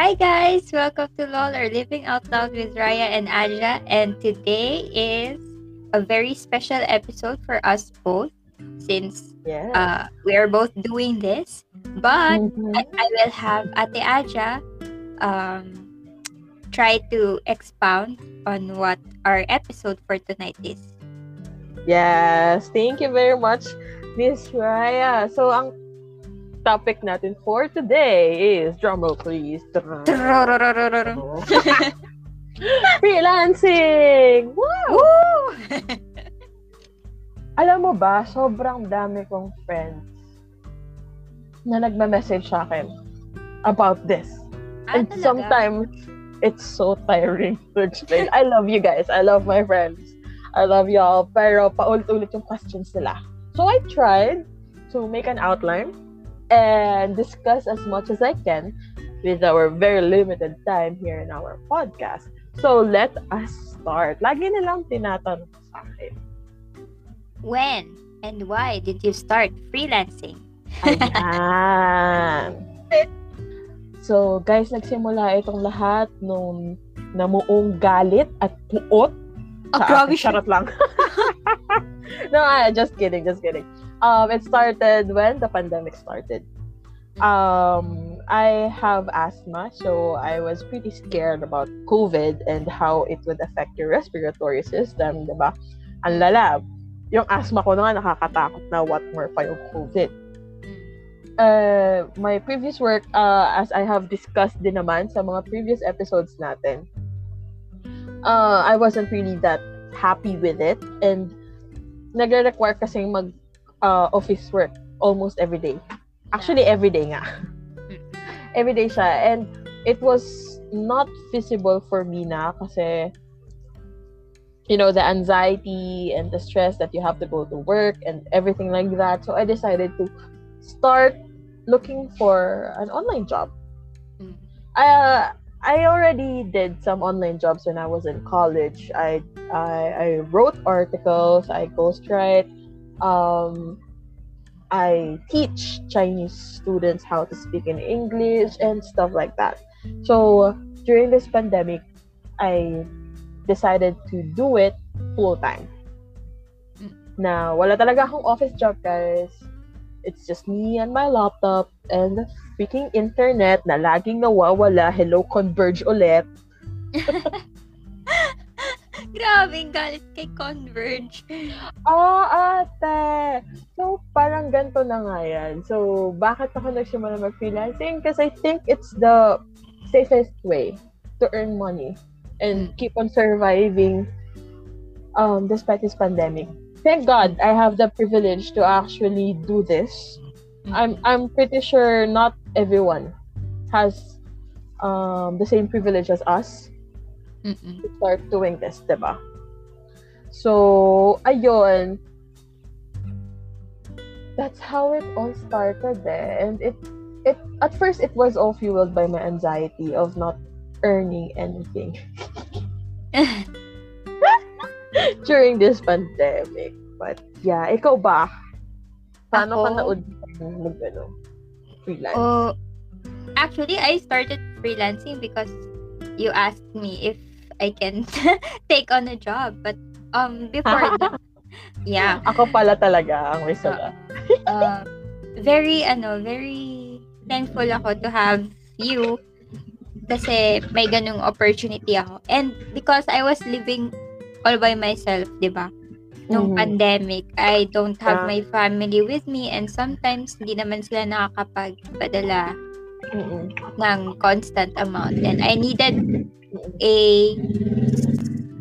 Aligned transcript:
Hi 0.00 0.16
guys, 0.16 0.72
welcome 0.72 1.12
to 1.20 1.28
LOL 1.28 1.52
or 1.52 1.68
Living 1.68 2.08
Out 2.08 2.24
Loud 2.32 2.56
with 2.56 2.72
Raya 2.72 3.12
and 3.12 3.28
Aja. 3.28 3.84
And 3.84 4.16
today 4.16 4.88
is 4.96 5.36
a 5.92 6.00
very 6.00 6.32
special 6.32 6.80
episode 6.88 7.36
for 7.44 7.60
us 7.68 7.92
both 8.00 8.32
since 8.80 9.36
Yeah. 9.44 9.68
uh, 9.76 10.08
we 10.24 10.40
are 10.40 10.48
both 10.48 10.72
doing 10.88 11.20
this. 11.20 11.68
But 12.00 12.40
Mhm. 12.40 12.80
I, 12.80 12.88
I 12.96 13.06
will 13.12 13.28
have 13.44 13.68
Ate 13.76 14.00
Aja 14.00 14.64
um, 15.20 15.68
try 16.72 17.04
to 17.12 17.36
expound 17.44 18.16
on 18.48 18.80
what 18.80 18.96
our 19.28 19.44
episode 19.52 20.00
for 20.08 20.16
tonight 20.16 20.56
is. 20.64 20.80
Yes. 21.84 22.72
Thank 22.72 23.04
you 23.04 23.12
very 23.12 23.36
much, 23.36 23.68
Miss 24.16 24.48
Raya. 24.48 25.28
So, 25.28 25.52
ang 25.52 25.76
topic 26.64 27.00
natin 27.02 27.34
for 27.44 27.68
today 27.68 28.60
is, 28.64 28.76
drumroll 28.76 29.16
please. 29.18 29.64
Freelancing! 33.00 34.52
Wow! 34.52 34.88
Woo! 34.92 35.44
Alam 37.60 37.78
mo 37.84 37.92
ba, 37.92 38.24
sobrang 38.24 38.88
dami 38.88 39.28
kong 39.28 39.52
friends 39.68 40.04
na 41.68 41.80
nagme-message 41.84 42.48
sa 42.48 42.64
akin 42.64 42.88
about 43.68 44.00
this. 44.08 44.28
Ah, 44.88 44.96
And 44.96 45.08
talaga? 45.12 45.20
sometimes, 45.20 45.88
it's 46.40 46.64
so 46.64 46.96
tiring 47.04 47.60
to 47.76 47.84
explain. 47.84 48.32
I 48.32 48.48
love 48.48 48.68
you 48.72 48.80
guys. 48.80 49.12
I 49.12 49.20
love 49.20 49.44
my 49.44 49.60
friends. 49.60 50.00
I 50.56 50.64
love 50.64 50.88
y'all. 50.88 51.28
Pero 51.36 51.68
paulit-ulit 51.68 52.32
yung 52.32 52.42
questions 52.48 52.92
nila. 52.96 53.20
So 53.52 53.68
I 53.68 53.76
tried 53.92 54.48
to 54.96 55.04
make 55.04 55.28
an 55.28 55.36
outline 55.36 55.92
and 56.50 57.16
discuss 57.16 57.66
as 57.66 57.80
much 57.86 58.10
as 58.10 58.20
I 58.20 58.34
can 58.34 58.74
with 59.22 59.42
our 59.42 59.70
very 59.70 60.02
limited 60.02 60.56
time 60.66 60.98
here 61.00 61.20
in 61.20 61.30
our 61.30 61.58
podcast. 61.70 62.28
So 62.58 62.82
let 62.82 63.14
us 63.30 63.50
start. 63.78 64.20
Lagi 64.20 64.50
nilang 64.50 64.84
tinatanong 64.90 65.48
sa 65.70 65.86
akin. 65.86 66.12
When 67.40 67.96
and 68.26 68.44
why 68.44 68.82
did 68.84 69.00
you 69.00 69.14
start 69.14 69.54
freelancing? 69.72 70.42
Ayan. 70.84 72.66
So, 74.00 74.40
guys, 74.42 74.72
nagsimula 74.72 75.44
itong 75.44 75.60
lahat 75.60 76.08
nung 76.24 76.80
namuong 77.14 77.78
galit 77.78 78.26
at 78.42 78.56
puot. 78.72 79.12
Oh, 79.70 79.80
sa 79.86 80.08
akin. 80.08 80.16
Charot 80.18 80.48
lang. 80.50 80.66
no, 82.34 82.42
I, 82.42 82.74
just 82.74 82.96
kidding, 82.98 83.22
just 83.22 83.44
kidding. 83.44 83.62
Um, 84.00 84.30
it 84.30 84.44
started 84.44 85.12
when 85.12 85.38
the 85.40 85.48
pandemic 85.48 85.94
started. 85.94 86.44
Um, 87.20 88.16
I 88.28 88.72
have 88.72 89.10
asthma, 89.12 89.70
so 89.74 90.16
I 90.16 90.40
was 90.40 90.64
pretty 90.64 90.90
scared 90.90 91.42
about 91.42 91.68
COVID 91.84 92.40
and 92.46 92.64
how 92.68 93.04
it 93.12 93.20
would 93.26 93.40
affect 93.40 93.76
your 93.76 93.92
respiratory 93.92 94.62
system, 94.62 95.28
diba? 95.28 95.52
Ang 96.08 96.16
lala. 96.16 96.64
Yung 97.12 97.26
asthma 97.28 97.60
ko 97.60 97.74
na 97.74 97.90
nga 97.90 98.00
nakakatakot 98.00 98.62
na 98.72 98.80
what 98.86 99.02
more 99.12 99.28
pa 99.34 99.44
yung 99.44 99.60
COVID 99.74 100.08
uh, 101.40 102.06
my 102.20 102.38
previous 102.38 102.78
work, 102.78 103.04
uh, 103.14 103.48
as 103.56 103.72
I 103.72 103.80
have 103.88 104.12
discussed 104.12 104.60
din 104.62 104.76
naman 104.76 105.08
sa 105.08 105.24
mga 105.24 105.48
previous 105.48 105.80
episodes 105.80 106.36
natin, 106.36 106.84
uh, 108.22 108.60
I 108.60 108.76
wasn't 108.76 109.08
really 109.08 109.40
that 109.40 109.60
happy 109.96 110.36
with 110.36 110.60
it. 110.60 110.76
And 111.00 111.32
nagre-require 112.12 112.76
kasing 112.76 113.08
mag 113.12 113.32
uh, 113.82 114.08
office 114.12 114.52
work 114.52 114.70
almost 115.00 115.38
every 115.38 115.58
day. 115.58 115.78
Actually, 116.32 116.64
every 116.64 116.90
day 116.90 117.06
nga. 117.06 117.22
every 118.54 118.74
day 118.74 118.86
siya. 118.86 119.08
And 119.26 119.48
it 119.86 120.00
was 120.02 120.60
not 120.72 121.08
feasible 121.32 121.80
for 121.88 122.04
me 122.04 122.24
na 122.24 122.52
kasi 122.52 123.10
you 124.70 124.76
know, 124.76 124.92
the 124.92 125.02
anxiety 125.02 126.14
and 126.14 126.30
the 126.30 126.38
stress 126.38 126.78
that 126.78 126.94
you 126.94 127.02
have 127.02 127.18
to 127.18 127.26
go 127.26 127.44
to 127.44 127.56
work 127.56 127.96
and 128.06 128.22
everything 128.30 128.70
like 128.70 128.88
that. 128.96 129.24
So 129.24 129.34
I 129.34 129.44
decided 129.44 129.90
to 129.98 130.06
start 130.60 131.16
looking 131.66 132.08
for 132.16 132.72
an 132.78 132.88
online 132.88 133.26
job. 133.26 133.50
Mm. 134.22 134.36
Uh, 134.76 135.32
I 135.62 135.86
already 135.86 136.44
did 136.44 136.84
some 136.84 137.02
online 137.02 137.40
jobs 137.40 137.66
when 137.66 137.78
I 137.78 137.86
was 137.86 138.06
in 138.06 138.22
college. 138.24 138.92
I 138.94 139.22
I, 139.52 139.74
I 139.90 140.08
wrote 140.30 140.56
articles. 140.64 141.50
I 141.50 141.66
ghostwrite. 141.66 142.46
Um, 143.00 143.80
I 144.70 145.18
teach 145.28 145.80
Chinese 145.90 146.32
students 146.32 147.02
how 147.02 147.24
to 147.26 147.34
speak 147.34 147.66
in 147.66 147.78
English 147.78 148.54
and 148.60 148.84
stuff 148.84 149.10
like 149.12 149.36
that. 149.36 149.58
So 150.06 150.54
during 150.86 151.10
this 151.10 151.26
pandemic, 151.26 151.82
I 152.38 152.86
decided 153.46 153.96
to 154.14 154.22
do 154.38 154.56
it 154.56 154.74
full 155.16 155.36
time. 155.36 155.66
Na 157.18 157.52
wala 157.52 157.76
talaga 157.76 158.06
akong 158.06 158.24
office 158.24 158.54
job, 158.54 158.78
guys. 158.80 159.28
It's 160.06 160.24
just 160.24 160.48
me 160.48 160.80
and 160.80 160.96
my 160.96 161.10
laptop 161.10 161.68
and 161.92 162.16
the 162.16 162.24
freaking 162.56 162.88
internet 162.96 163.60
na 163.68 163.76
laging 163.76 164.24
nawawala. 164.24 164.88
Hello, 164.94 165.26
Converge 165.28 165.84
ulit. 165.84 166.24
Grabe, 169.10 169.66
galit 169.74 170.04
kay 170.14 170.30
Converge. 170.38 171.26
Oh, 171.82 172.22
ate! 172.30 173.42
So, 173.74 173.98
parang 174.14 174.54
ganito 174.54 174.86
na 174.86 175.02
nga 175.02 175.18
yan. 175.26 175.66
So, 175.66 176.10
bakit 176.14 176.54
ako 176.54 176.70
nagsimula 176.70 177.18
mag-freelancing? 177.18 177.98
Because 177.98 178.22
I 178.22 178.30
think 178.44 178.62
it's 178.70 178.94
the 178.94 179.42
safest 179.90 180.30
way 180.46 180.78
to 181.18 181.26
earn 181.34 181.58
money 181.58 181.98
and 182.40 182.70
Mm. 182.70 182.76
keep 182.78 182.94
on 182.96 183.10
surviving 183.10 184.06
um, 185.18 185.50
despite 185.50 185.82
this 185.82 185.94
pandemic. 185.94 186.48
Thank 186.80 187.04
God 187.04 187.36
I 187.42 187.52
have 187.52 187.76
the 187.76 187.92
privilege 187.92 188.52
to 188.56 188.64
actually 188.64 189.36
do 189.44 189.60
this. 189.60 189.92
I'm 190.72 190.96
I'm 191.04 191.28
pretty 191.28 191.60
sure 191.60 192.06
not 192.06 192.36
everyone 192.56 193.12
has 193.68 194.16
um, 194.80 195.36
the 195.36 195.44
same 195.44 195.68
privilege 195.68 196.08
as 196.08 196.24
us 196.24 196.72
Mm-mm. 197.44 197.82
to 197.82 197.88
start 197.96 198.20
doing 198.30 198.58
this, 198.58 198.82
diba? 198.88 199.16
So, 200.30 201.20
ayun. 201.26 201.98
That's 204.36 204.60
how 204.60 204.94
it 204.94 205.04
all 205.16 205.34
started 205.48 206.06
eh. 206.06 206.36
And 206.40 206.62
it, 206.62 206.76
it, 207.26 207.36
at 207.60 207.74
first, 207.76 208.00
it 208.00 208.14
was 208.16 208.36
all 208.36 208.54
fueled 208.54 208.94
by 208.94 209.06
my 209.06 209.20
anxiety 209.20 209.94
of 209.94 210.16
not 210.16 210.38
earning 210.82 211.32
anything 211.36 211.98
during 215.24 215.58
this 215.58 215.80
pandemic. 215.80 216.72
But, 216.96 217.20
yeah, 217.42 217.68
ikaw 217.68 218.00
ba? 218.00 218.28
Paano 219.32 219.64
ka 219.64 219.70
Ako? 219.72 219.76
naud 219.76 220.00
mag, 220.40 220.78
ano, 220.82 221.04
freelance? 221.84 222.16
Oh, 222.16 222.52
actually, 223.36 223.78
I 223.78 223.98
started 223.98 224.40
freelancing 224.60 225.20
because 225.20 225.50
you 226.18 226.30
asked 226.34 226.66
me 226.74 227.00
if 227.00 227.16
I 227.60 227.70
can 227.76 228.08
take 228.72 228.88
on 228.90 229.06
a 229.06 229.14
job. 229.16 229.60
But 229.62 229.76
um, 230.16 230.48
before 230.48 230.80
that, 231.00 231.12
yeah, 231.84 232.18
Ako 232.24 232.48
pala 232.48 232.74
talaga 232.74 233.36
ang 233.36 233.44
may 233.44 233.54
sala. 233.54 233.92
uh, 234.48 234.82
very 235.44 235.84
ano, 235.84 236.18
very 236.24 236.98
thankful 237.28 237.68
ako 237.68 237.94
to 238.00 238.08
have 238.10 238.42
you 238.80 239.20
kasi 240.10 240.58
may 240.74 240.90
ganung 240.90 241.20
opportunity 241.22 241.94
ako. 241.94 242.18
And 242.26 242.50
because 242.74 243.04
I 243.06 243.22
was 243.22 243.38
living 243.46 243.92
all 244.42 244.58
by 244.58 244.74
myself, 244.74 245.28
'di 245.38 245.52
ba? 245.52 245.70
Nung 246.30 246.50
Mhm. 246.50 246.56
pandemic, 246.56 247.24
I 247.38 247.66
don't 247.70 247.98
have 247.98 248.22
Yeah. 248.22 248.30
my 248.30 248.40
family 248.54 249.02
with 249.02 249.26
me 249.26 249.50
and 249.50 249.66
sometimes 249.66 250.38
hindi 250.38 250.54
naman 250.54 250.82
sila 250.86 251.02
nakakapagpadala 251.06 252.54
Mm-mm. 253.10 253.50
ng 253.78 254.00
constant 254.18 254.72
amount. 254.78 255.18
And 255.22 255.42
I 255.42 255.54
needed 255.58 256.26
a 256.82 256.96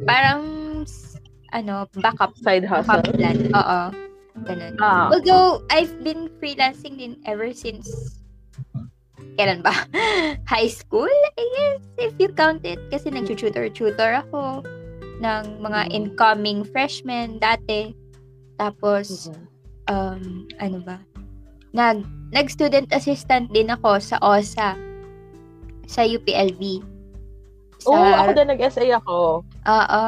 parang 0.05 0.59
ano, 1.53 1.89
backup 1.97 2.37
Side 2.37 2.65
hustle. 2.65 3.01
backup 3.01 3.13
plan. 3.17 3.37
Oo. 3.53 3.81
Ganun. 4.45 4.73
Ah. 4.79 5.11
Although, 5.11 5.65
I've 5.67 5.91
been 6.05 6.31
freelancing 6.39 6.95
din 6.95 7.19
ever 7.25 7.51
since 7.51 7.89
kailan 9.39 9.63
ba? 9.63 9.71
High 10.51 10.67
school, 10.67 11.07
I 11.07 11.45
guess, 11.55 11.81
if 11.95 12.13
you 12.19 12.27
count 12.35 12.67
it. 12.67 12.79
Kasi 12.91 13.07
nag-tutor-tutor 13.07 14.27
ako 14.27 14.67
ng 15.23 15.43
mga 15.63 15.95
incoming 15.95 16.67
freshmen 16.67 17.39
dati. 17.39 17.95
Tapos, 18.59 19.31
um, 19.87 20.43
ano 20.59 20.83
ba? 20.83 20.99
Nag, 21.71 22.03
nag-student 22.29 22.89
assistant 22.91 23.49
din 23.49 23.69
ako 23.69 23.97
sa 23.97 24.17
OSA. 24.21 24.77
Sa 25.89 26.01
UPLB. 26.01 26.81
Sa, 27.81 27.89
Oo, 27.89 28.11
ako 28.15 28.29
din 28.35 28.47
nag-SA 28.49 28.85
ako. 28.95 29.41
Oo. 29.65 30.05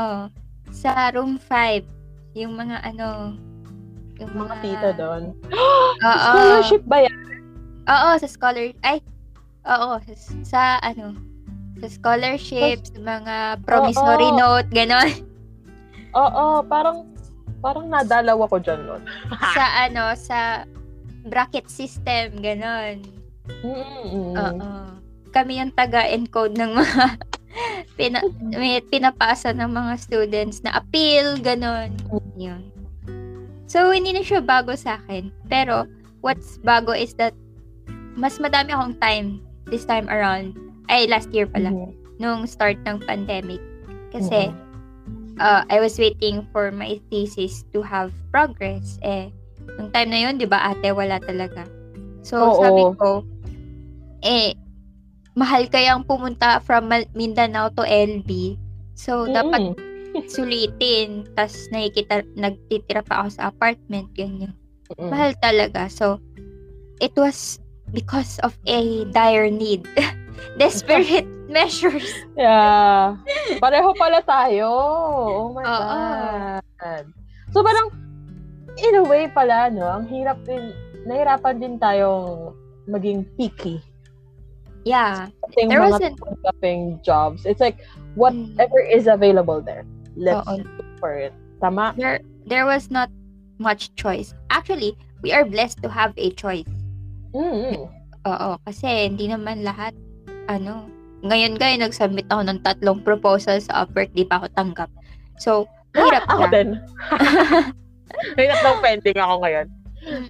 Sa 0.70 0.92
room 1.12 1.40
5. 1.40 1.84
Yung 2.38 2.56
mga 2.56 2.84
ano, 2.86 3.36
yung 4.22 4.32
Mga 4.32 4.40
mga 4.40 4.56
tita 4.62 4.90
doon. 4.96 5.24
Oo. 6.08 6.32
Scholarship 6.32 6.84
ba 6.86 6.98
yan? 7.02 7.16
Oo, 7.90 8.10
sa 8.22 8.28
scholar. 8.30 8.70
Ay, 8.86 9.02
Oo, 9.62 10.02
sa, 10.02 10.14
sa 10.42 10.62
ano, 10.82 11.14
sa 11.78 11.88
scholarships, 11.90 12.94
mga 12.98 13.62
promissory 13.62 14.30
Oo. 14.34 14.38
note, 14.38 14.70
ganon. 14.74 15.10
Oo, 16.14 16.66
parang 16.66 17.06
parang 17.62 17.86
nadalaw 17.86 18.42
ako 18.42 18.58
dyan 18.58 18.82
nun. 18.84 19.02
sa 19.54 19.86
ano, 19.86 20.18
sa 20.18 20.66
bracket 21.26 21.68
system, 21.70 22.42
ganon. 22.42 23.06
Mm-mm. 23.62 24.36
Oo. 24.38 24.70
Kami 25.32 25.62
yung 25.64 25.72
taga-encode 25.74 26.56
ng 26.60 26.72
mga 26.76 27.06
pina, 27.98 28.20
may 28.52 28.80
pinapasa 28.84 29.52
ng 29.56 29.72
mga 29.72 29.94
students 30.00 30.64
na 30.64 30.80
appeal, 30.80 31.40
ganon. 31.40 31.96
Yun. 32.36 32.72
So, 33.72 33.96
hindi 33.96 34.12
na 34.12 34.24
siya 34.24 34.44
bago 34.44 34.76
sa 34.76 35.00
akin. 35.00 35.32
Pero, 35.48 35.88
what's 36.20 36.60
bago 36.60 36.92
is 36.92 37.16
that 37.16 37.32
mas 38.20 38.36
madami 38.44 38.76
akong 38.76 39.00
time 39.00 39.28
this 39.72 39.88
time 39.88 40.12
around. 40.12 40.52
Ay, 40.92 41.08
last 41.08 41.32
year 41.32 41.48
pala. 41.48 41.72
Mhm. 41.72 41.96
Nung 42.20 42.44
start 42.44 42.76
ng 42.84 43.00
pandemic. 43.08 43.64
Kasi, 44.12 44.52
Mhm. 44.52 45.40
uh, 45.40 45.64
I 45.72 45.80
was 45.80 45.96
waiting 45.96 46.44
for 46.52 46.68
my 46.70 47.00
thesis 47.08 47.64
to 47.72 47.80
have 47.80 48.12
progress. 48.28 49.00
Eh, 49.00 49.32
nung 49.78 49.92
time 49.92 50.10
na 50.12 50.20
yun, 50.28 50.36
di 50.40 50.48
ba, 50.48 50.72
ate, 50.72 50.92
wala 50.92 51.22
talaga. 51.22 51.68
So, 52.22 52.38
Oo. 52.40 52.60
sabi 52.60 52.84
ko, 52.98 53.10
eh, 54.22 54.54
mahal 55.34 55.68
kayang 55.72 56.04
pumunta 56.06 56.60
from 56.64 56.92
Mindanao 57.16 57.72
to 57.76 57.84
LB. 57.84 58.60
So, 58.94 59.26
dapat 59.32 59.74
Mm-mm. 59.74 60.28
sulitin. 60.34 61.28
Tapos, 61.34 61.72
nakikita, 61.72 62.24
nagtitira 62.36 63.02
pa 63.02 63.24
ako 63.24 63.30
sa 63.32 63.44
apartment, 63.50 64.12
ganyan. 64.14 64.54
Mm-mm. 64.94 65.10
Mahal 65.10 65.32
talaga. 65.40 65.88
So, 65.88 66.20
it 67.02 67.16
was 67.18 67.58
because 67.92 68.40
of 68.46 68.56
a 68.68 69.04
dire 69.12 69.50
need. 69.50 69.88
Desperate 70.60 71.28
measures. 71.52 72.08
Yeah. 72.36 73.20
Pareho 73.60 73.94
pala 73.96 74.24
tayo. 74.24 74.68
Oh 75.28 75.50
my 75.54 75.64
Oo. 75.64 76.00
God. 76.80 77.06
So 77.52 77.62
parang, 77.62 77.92
in 78.80 78.94
a 78.96 79.04
way 79.04 79.28
pala, 79.28 79.68
no, 79.72 79.88
ang 79.88 80.08
hirap 80.08 80.40
din, 80.48 80.72
nahirapan 81.04 81.60
din 81.60 81.76
tayong 81.78 82.54
maging 82.88 83.26
picky. 83.36 83.82
Yeah. 84.84 85.30
Ating 85.46 85.70
There 85.70 85.82
mga 85.82 85.92
wasn't- 85.92 86.18
tanggaping 86.18 86.82
jobs. 87.06 87.46
It's 87.46 87.62
like, 87.62 87.82
whatever 88.18 88.82
is 88.82 89.06
available 89.06 89.62
there, 89.62 89.86
let's 90.18 90.48
Oo. 90.48 90.66
look 90.66 90.70
for 90.98 91.14
it. 91.14 91.34
Tama? 91.62 91.94
There, 91.98 92.22
there 92.50 92.66
was 92.66 92.90
not 92.90 93.10
much 93.62 93.94
choice. 93.94 94.34
Actually, 94.50 94.98
we 95.22 95.30
are 95.30 95.46
blessed 95.46 95.82
to 95.86 95.90
have 95.90 96.18
a 96.18 96.34
choice. 96.34 96.66
Mm-hmm. 97.38 97.86
Oo, 98.26 98.50
kasi 98.66 99.10
hindi 99.10 99.30
naman 99.30 99.62
lahat, 99.62 99.94
ano, 100.50 100.90
ngayon 101.22 101.62
guys, 101.62 101.78
nag-submit 101.78 102.26
ako 102.34 102.42
ng 102.50 102.60
tatlong 102.66 103.06
proposal 103.06 103.62
sa 103.62 103.86
Upwork, 103.86 104.10
di 104.18 104.26
pa 104.26 104.42
ako 104.42 104.48
tanggap. 104.58 104.90
So, 105.38 105.70
hirap 105.94 106.26
Ako 106.26 106.50
siya. 106.50 106.54
din. 106.54 106.70
Hirap 108.36 108.60
ng 108.62 108.80
pending 108.80 109.18
ako 109.18 109.36
ngayon. 109.42 109.68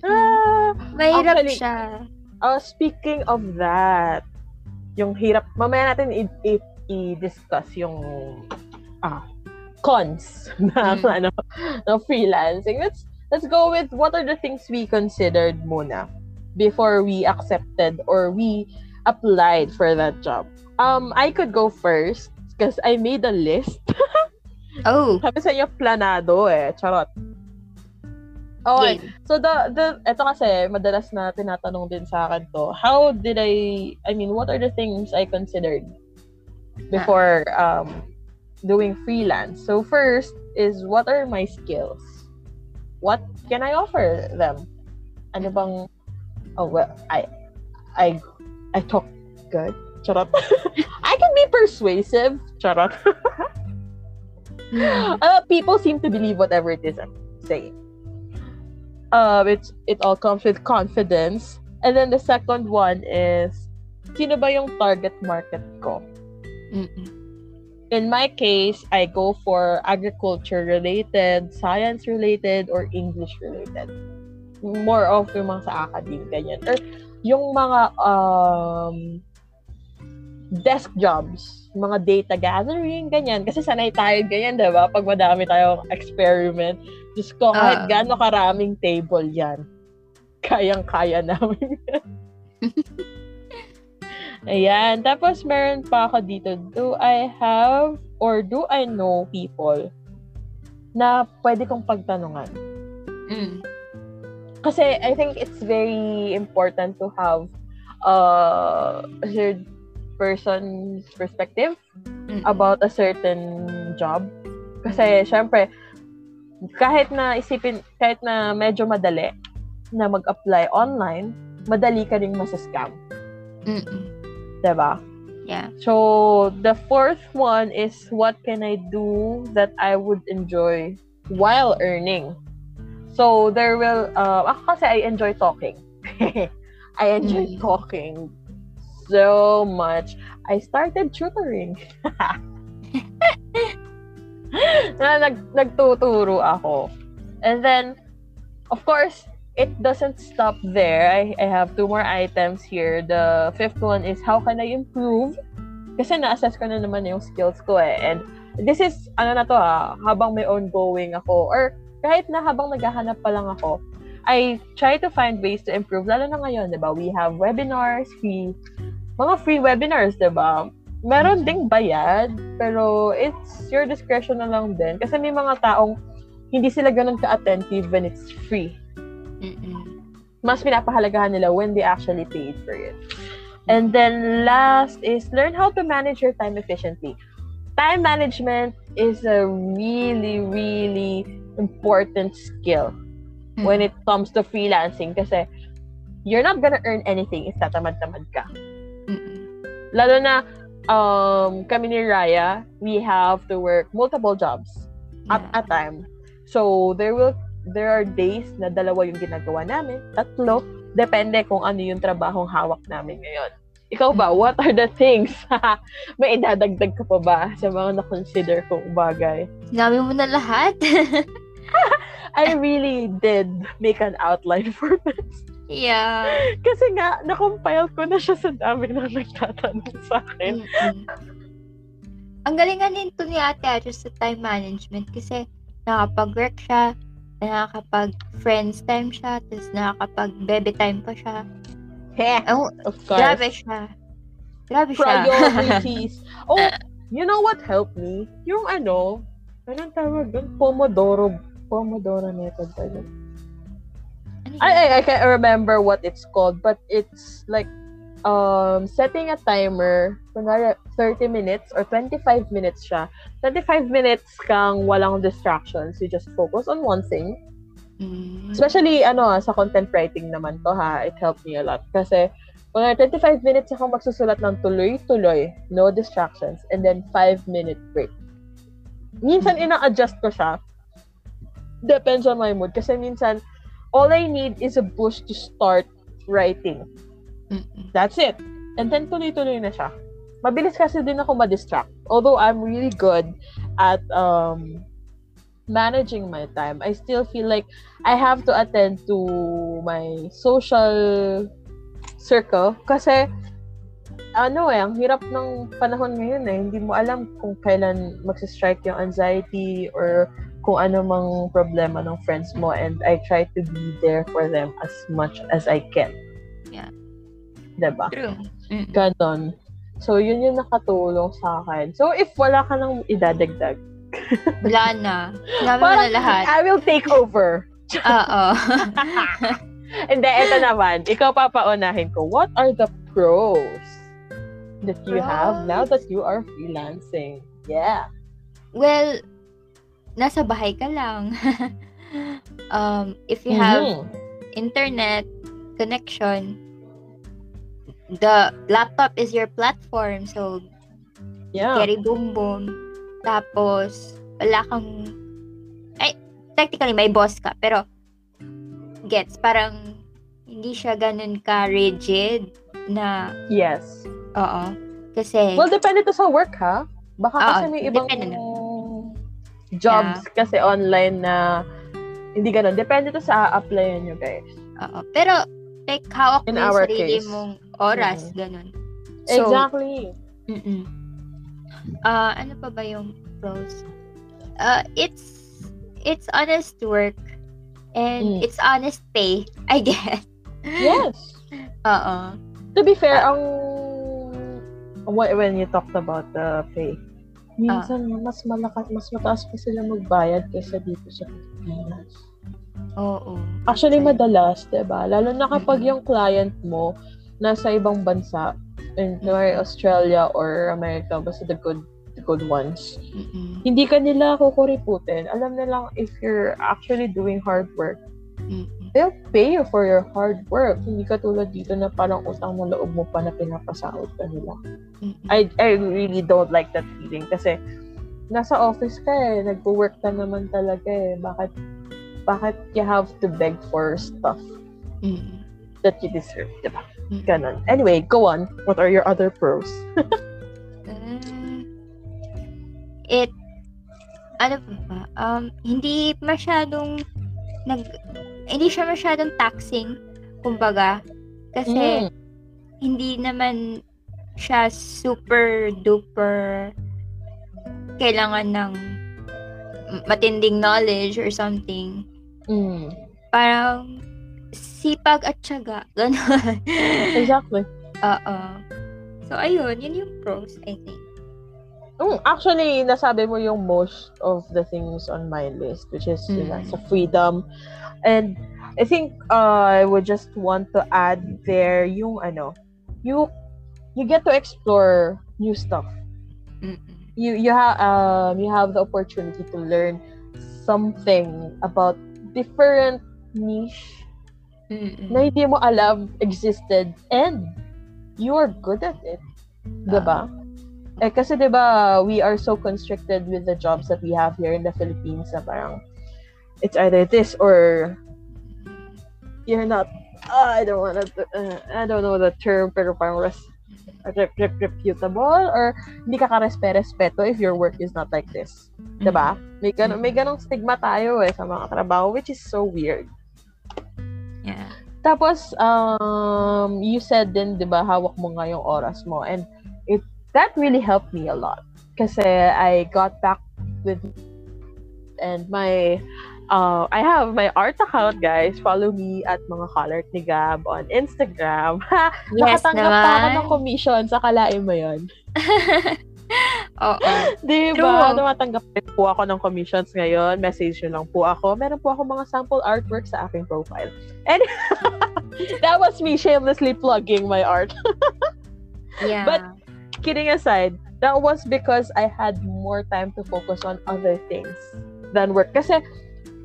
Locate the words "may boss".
356.96-357.38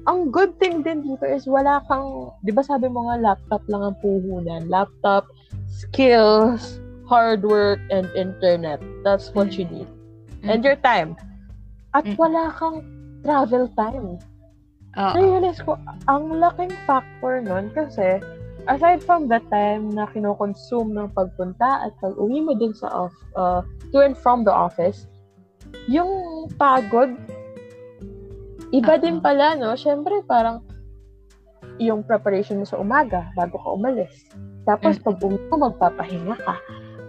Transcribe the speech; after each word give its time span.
ang 0.06 0.30
good 0.30 0.54
thing 0.62 0.86
din 0.86 1.02
dito 1.02 1.26
is 1.26 1.50
wala 1.50 1.82
kang, 1.90 2.30
di 2.46 2.54
ba 2.54 2.62
sabi 2.62 2.86
mo 2.86 3.10
nga 3.10 3.18
laptop 3.18 3.62
lang 3.66 3.82
ang 3.82 3.96
puhunan. 3.98 4.70
Laptop, 4.70 5.26
skills, 5.66 6.78
hard 7.10 7.42
work, 7.42 7.82
and 7.90 8.06
internet. 8.14 8.78
That's 9.02 9.34
what 9.34 9.58
you 9.58 9.66
need. 9.66 9.90
And 10.46 10.62
your 10.62 10.78
time. 10.78 11.18
At 11.90 12.06
Mm. 12.06 12.16
wala 12.18 12.54
kang 12.54 12.86
travel 13.26 13.66
time. 13.74 14.22
Oo. 14.96 15.12
Na-realize 15.12 15.60
ko, 15.60 15.74
ang 16.06 16.38
laking 16.38 16.72
factor 16.86 17.42
nun 17.42 17.74
kasi 17.74 18.22
aside 18.70 19.02
from 19.02 19.26
the 19.26 19.42
time 19.50 19.90
na 19.90 20.06
kinokonsume 20.10 20.94
ng 20.94 21.10
pagpunta 21.12 21.86
at 21.86 21.92
pag-uwi 21.98 22.46
mo 22.46 22.54
dun 22.54 22.72
sa 22.72 22.88
off, 23.06 23.14
uh, 23.34 23.60
to 23.90 24.02
and 24.02 24.14
from 24.14 24.46
the 24.46 24.54
office, 24.54 25.10
yung 25.90 26.46
pagod, 26.56 27.14
iba 28.72 28.94
Oo. 28.96 29.02
din 29.02 29.18
pala, 29.20 29.54
no? 29.54 29.74
Siyempre, 29.74 30.22
parang 30.26 30.62
yung 31.76 32.06
preparation 32.06 32.62
mo 32.62 32.66
sa 32.66 32.80
umaga 32.80 33.28
bago 33.36 33.60
ka 33.60 33.68
umalis. 33.74 34.26
Tapos, 34.64 34.98
pag 34.98 35.20
uwi 35.20 35.38
mo, 35.50 35.68
magpapahinga 35.70 36.36
ka. 36.40 36.56